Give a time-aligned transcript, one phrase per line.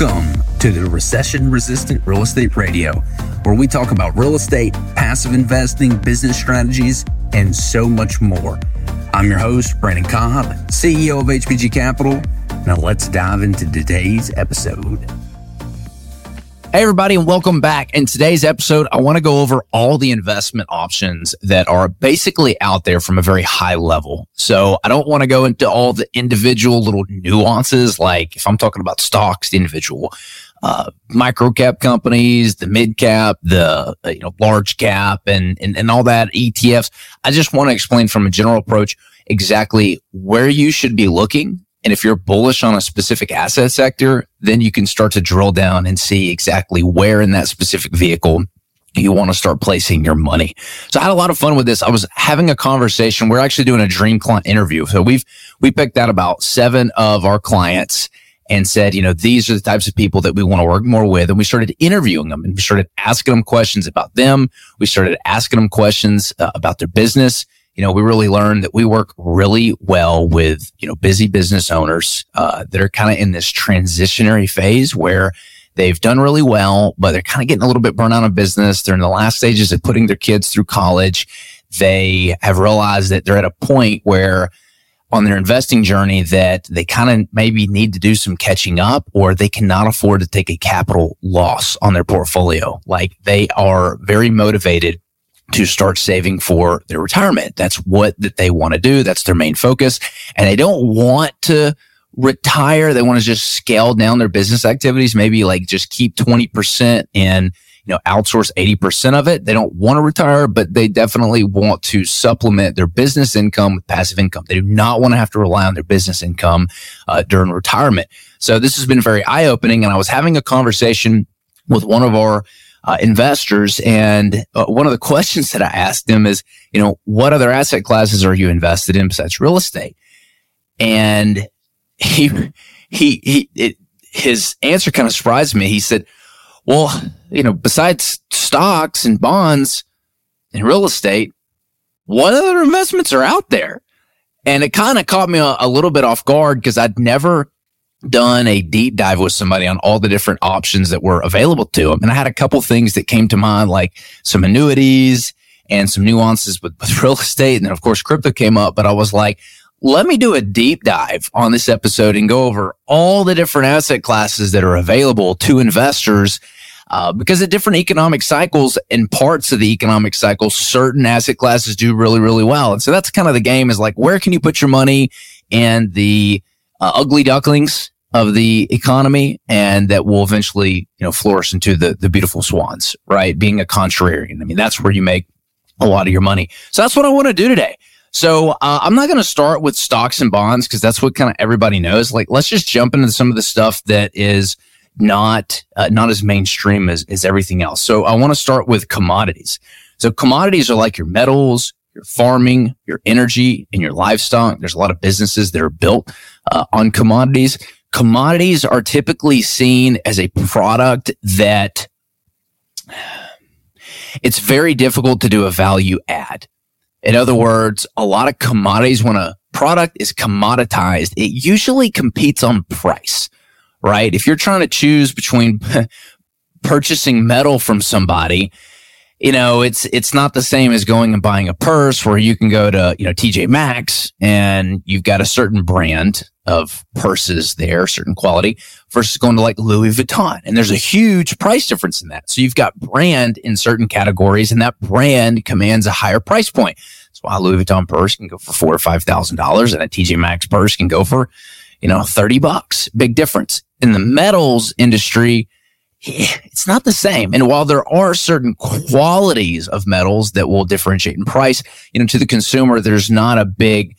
[0.00, 2.94] Welcome to the Recession Resistant Real Estate Radio,
[3.44, 8.58] where we talk about real estate, passive investing, business strategies, and so much more.
[9.12, 12.20] I'm your host, Brandon Cobb, CEO of HBG Capital.
[12.66, 15.08] Now let's dive into today's episode.
[16.74, 17.94] Hey, everybody, and welcome back.
[17.94, 22.60] In today's episode, I want to go over all the investment options that are basically
[22.60, 24.28] out there from a very high level.
[24.32, 28.58] So I don't want to go into all the individual little nuances, like if I'm
[28.58, 30.12] talking about stocks, the individual
[30.64, 35.78] uh, micro cap companies, the mid cap, the uh, you know large cap, and, and
[35.78, 36.90] and all that ETFs.
[37.22, 38.96] I just want to explain from a general approach
[39.26, 44.26] exactly where you should be looking and if you're bullish on a specific asset sector,
[44.40, 48.44] then you can start to drill down and see exactly where in that specific vehicle
[48.94, 50.54] you want to start placing your money.
[50.90, 51.82] So I had a lot of fun with this.
[51.82, 53.28] I was having a conversation.
[53.28, 54.86] We're actually doing a dream client interview.
[54.86, 55.24] So we've,
[55.60, 58.08] we picked out about seven of our clients
[58.48, 60.84] and said, you know, these are the types of people that we want to work
[60.84, 61.28] more with.
[61.28, 64.48] And we started interviewing them and we started asking them questions about them.
[64.78, 68.74] We started asking them questions uh, about their business you know, we really learned that
[68.74, 73.18] we work really well with, you know, busy business owners, uh, that are kind of
[73.18, 75.32] in this transitionary phase where
[75.74, 78.34] they've done really well, but they're kind of getting a little bit burnt out of
[78.34, 78.82] business.
[78.82, 81.26] They're in the last stages of putting their kids through college.
[81.78, 84.50] They have realized that they're at a point where
[85.10, 89.08] on their investing journey that they kind of maybe need to do some catching up
[89.12, 92.80] or they cannot afford to take a capital loss on their portfolio.
[92.86, 95.00] Like they are very motivated
[95.52, 97.56] to start saving for their retirement.
[97.56, 99.02] That's what that they want to do.
[99.02, 100.00] That's their main focus.
[100.36, 101.76] And they don't want to
[102.16, 102.94] retire.
[102.94, 107.52] They want to just scale down their business activities, maybe like just keep 20% and,
[107.84, 109.44] you know, outsource 80% of it.
[109.44, 113.86] They don't want to retire, but they definitely want to supplement their business income with
[113.86, 114.44] passive income.
[114.48, 116.68] They do not want to have to rely on their business income
[117.08, 118.08] uh, during retirement.
[118.38, 119.84] So this has been very eye opening.
[119.84, 121.26] And I was having a conversation
[121.68, 122.44] with one of our
[122.84, 123.80] uh, investors.
[123.80, 127.50] And uh, one of the questions that I asked them is, you know, what other
[127.50, 129.96] asset classes are you invested in besides real estate?
[130.78, 131.48] And
[131.96, 132.28] he,
[132.90, 135.68] he, he, it, his answer kind of surprised me.
[135.68, 136.06] He said,
[136.66, 136.92] well,
[137.30, 139.84] you know, besides stocks and bonds
[140.52, 141.32] and real estate,
[142.06, 143.82] what other investments are out there?
[144.46, 147.50] And it kind of caught me a, a little bit off guard because I'd never
[148.10, 151.88] done a deep dive with somebody on all the different options that were available to
[151.88, 152.00] them.
[152.02, 153.92] And I had a couple things that came to mind, like
[154.22, 155.32] some annuities
[155.70, 157.56] and some nuances with, with real estate.
[157.56, 159.38] And then of course crypto came up, but I was like,
[159.80, 163.66] let me do a deep dive on this episode and go over all the different
[163.66, 166.40] asset classes that are available to investors.
[166.90, 171.76] Uh, because at different economic cycles and parts of the economic cycle, certain asset classes
[171.76, 172.72] do really, really well.
[172.72, 175.10] And so that's kind of the game is like, where can you put your money
[175.50, 176.42] and the
[176.80, 181.94] uh, ugly ducklings of the economy and that will eventually, you know, flourish into the,
[181.94, 183.38] the beautiful swans, right?
[183.38, 184.40] Being a contrarian.
[184.40, 185.26] I mean, that's where you make
[185.80, 186.48] a lot of your money.
[186.70, 187.76] So that's what I want to do today.
[188.12, 191.28] So uh, I'm not going to start with stocks and bonds because that's what kind
[191.28, 192.12] of everybody knows.
[192.12, 194.56] Like, let's just jump into some of the stuff that is
[194.96, 197.80] not uh, not as mainstream as, as everything else.
[197.82, 199.58] So I want to start with commodities.
[199.98, 204.60] So commodities are like your metals, your farming, your energy, and your livestock.
[204.60, 206.12] There's a lot of businesses that are built
[206.52, 207.58] uh, on commodities
[207.94, 211.86] commodities are typically seen as a product that
[214.20, 216.48] it's very difficult to do a value add.
[217.04, 222.42] In other words, a lot of commodities, when a product is commoditized, it usually competes
[222.42, 223.30] on price,
[223.80, 224.12] right?
[224.12, 225.60] If you're trying to choose between
[226.64, 228.50] purchasing metal from somebody
[229.20, 232.36] you know, it's it's not the same as going and buying a purse where you
[232.36, 237.54] can go to, you know, TJ Maxx and you've got a certain brand of purses
[237.54, 238.58] there, certain quality
[238.90, 240.40] versus going to like Louis Vuitton.
[240.44, 242.28] And there's a huge price difference in that.
[242.28, 246.78] So you've got brand in certain categories and that brand commands a higher price point.
[247.08, 249.88] That's why Louis Vuitton purse can go for four or five thousand dollars and a
[249.88, 251.30] TJ Maxx purse can go for,
[251.80, 252.88] you know, 30 bucks.
[252.90, 253.62] Big difference.
[253.80, 255.48] In the metals industry,
[256.06, 257.32] it's not the same.
[257.32, 261.62] And while there are certain qualities of metals that will differentiate in price,
[261.92, 263.96] you know, to the consumer, there's not a big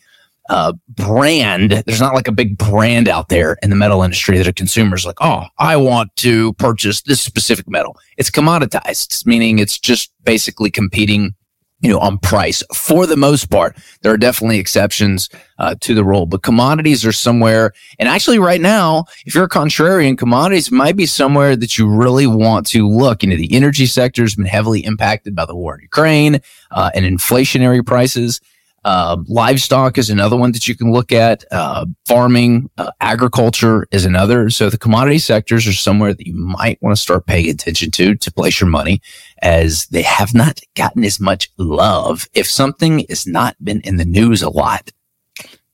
[0.50, 1.72] uh, brand.
[1.86, 5.06] There's not like a big brand out there in the metal industry that a consumer's
[5.06, 7.98] like, oh, I want to purchase this specific metal.
[8.18, 11.34] It's commoditized, meaning it's just basically competing
[11.82, 13.78] you know, on price for the most part.
[14.02, 17.74] There are definitely exceptions uh, to the rule, but commodities are somewhere.
[18.00, 22.28] And actually, right now, if you're a contrarian, commodities might be somewhere that you really
[22.28, 23.22] want to look.
[23.22, 26.40] You know, the energy sector has been heavily impacted by the war in Ukraine
[26.72, 28.42] uh, and inflationary prices.
[28.86, 31.44] Uh, livestock is another one that you can look at.
[31.52, 34.48] Uh, farming, uh, agriculture is another.
[34.52, 38.14] So the commodity sectors are somewhere that you might want to start paying attention to
[38.14, 39.02] to place your money
[39.42, 42.30] as they have not gotten as much love.
[42.36, 44.92] If something has not been in the news a lot,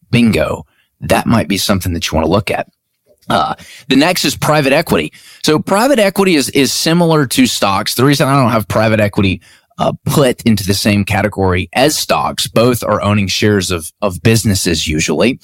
[0.09, 0.65] bingo,
[1.01, 2.69] that might be something that you want to look at.
[3.29, 3.55] Uh,
[3.87, 5.13] the next is private equity.
[5.43, 7.95] So private equity is, is similar to stocks.
[7.95, 9.41] The reason I don't have private equity
[9.81, 14.87] uh, put into the same category as stocks, both are owning shares of, of businesses
[14.87, 15.39] usually,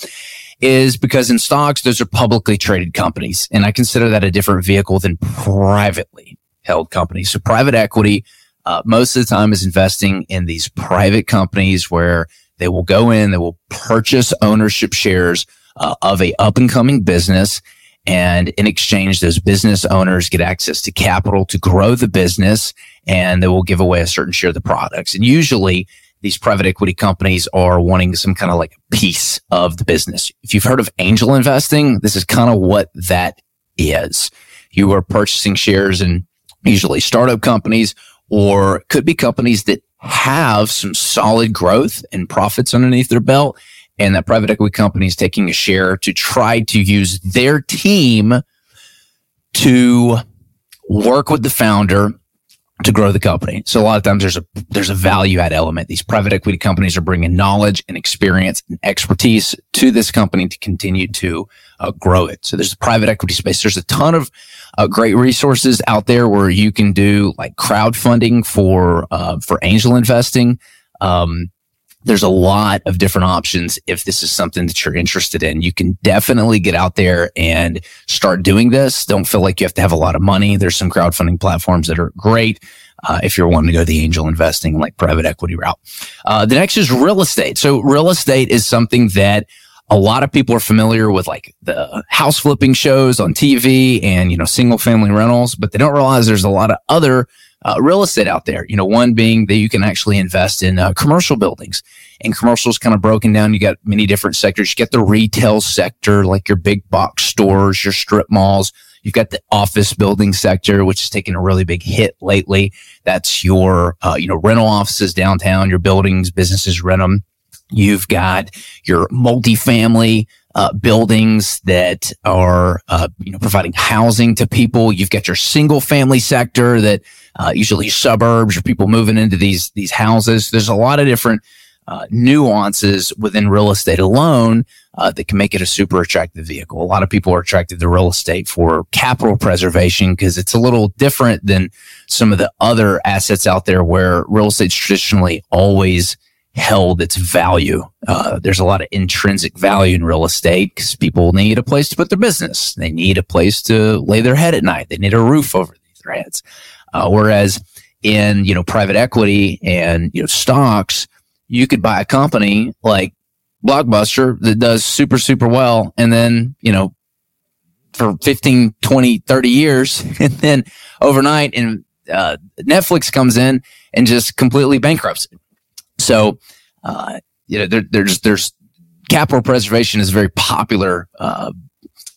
[0.59, 3.47] is because in stocks, those are publicly traded companies.
[3.51, 7.31] And I consider that a different vehicle than privately held companies.
[7.31, 8.25] So private equity,
[8.63, 12.27] uh, most of the time is investing in these private companies where
[12.59, 15.47] they will go in, they will purchase ownership shares
[15.77, 17.59] uh, of a up and coming business.
[18.05, 22.73] And in exchange, those business owners get access to capital to grow the business
[23.07, 25.15] and they will give away a certain share of the products.
[25.15, 25.87] And usually
[26.21, 30.31] these private equity companies are wanting some kind of like a piece of the business.
[30.43, 33.39] If you've heard of angel investing, this is kind of what that
[33.77, 34.31] is.
[34.71, 36.27] You are purchasing shares in
[36.63, 37.95] usually startup companies
[38.29, 43.57] or could be companies that have some solid growth and profits underneath their belt.
[43.99, 48.41] And that private equity company is taking a share to try to use their team
[49.53, 50.17] to
[50.89, 52.11] work with the founder
[52.83, 53.63] to grow the company.
[53.65, 55.87] So a lot of times there's a there's a value add element.
[55.87, 60.59] These private equity companies are bringing knowledge and experience and expertise to this company to
[60.59, 61.47] continue to
[61.79, 62.45] uh, grow it.
[62.45, 63.63] So there's the private equity space.
[63.63, 64.29] There's a ton of
[64.77, 69.95] uh, great resources out there where you can do like crowdfunding for uh, for angel
[69.95, 70.59] investing.
[71.01, 71.49] Um,
[72.07, 75.61] there's a lot of different options if this is something that you're interested in.
[75.61, 79.05] You can definitely get out there and start doing this.
[79.05, 80.57] Don't feel like you have to have a lot of money.
[80.57, 82.63] There's some crowdfunding platforms that are great.
[83.07, 85.79] Uh, if you're wanting to go the angel investing like private equity route.
[86.25, 87.57] Uh, the next is real estate.
[87.57, 89.45] So real estate is something that
[89.89, 94.31] a lot of people are familiar with like the house flipping shows on TV and,
[94.31, 97.27] you know, single family rentals, but they don't realize there's a lot of other
[97.65, 98.65] uh, real estate out there.
[98.69, 101.83] You know, one being that you can actually invest in uh, commercial buildings
[102.21, 103.53] and commercials kind of broken down.
[103.53, 104.71] You got many different sectors.
[104.71, 108.71] You get the retail sector, like your big box stores, your strip malls.
[109.03, 112.73] You've got the office building sector, which is taking a really big hit lately.
[113.03, 117.23] That's your, uh, you know, rental offices downtown, your buildings, businesses rent them.
[117.71, 118.51] You've got
[118.85, 120.25] your multifamily
[120.57, 124.91] uh, buildings that are, uh, you know, providing housing to people.
[124.91, 127.03] You've got your single family sector that
[127.35, 130.49] uh, usually suburbs or people moving into these these houses.
[130.49, 131.43] There's a lot of different
[131.87, 134.65] uh, nuances within real estate alone
[134.97, 136.81] uh, that can make it a super attractive vehicle.
[136.81, 140.59] A lot of people are attracted to real estate for capital preservation because it's a
[140.59, 141.69] little different than
[142.07, 146.17] some of the other assets out there where real estate's traditionally always
[146.57, 147.83] held its value.
[148.07, 151.87] Uh, there's a lot of intrinsic value in real estate because people need a place
[151.89, 152.73] to put their business.
[152.73, 154.89] They need a place to lay their head at night.
[154.89, 156.41] They need a roof over their heads.
[156.93, 157.61] Uh, whereas
[158.01, 161.07] in, you know, private equity and, you know, stocks,
[161.47, 163.13] you could buy a company like
[163.65, 165.93] Blockbuster that does super, super well.
[165.95, 166.95] And then, you know,
[167.93, 170.03] for 15, 20, 30 years.
[170.19, 170.63] And then
[171.01, 173.61] overnight and, uh, Netflix comes in
[173.93, 175.39] and just completely bankrupts it.
[176.07, 176.39] So,
[176.83, 178.53] uh, you know, there, there's, there's
[179.09, 181.51] capital preservation is a very popular, uh,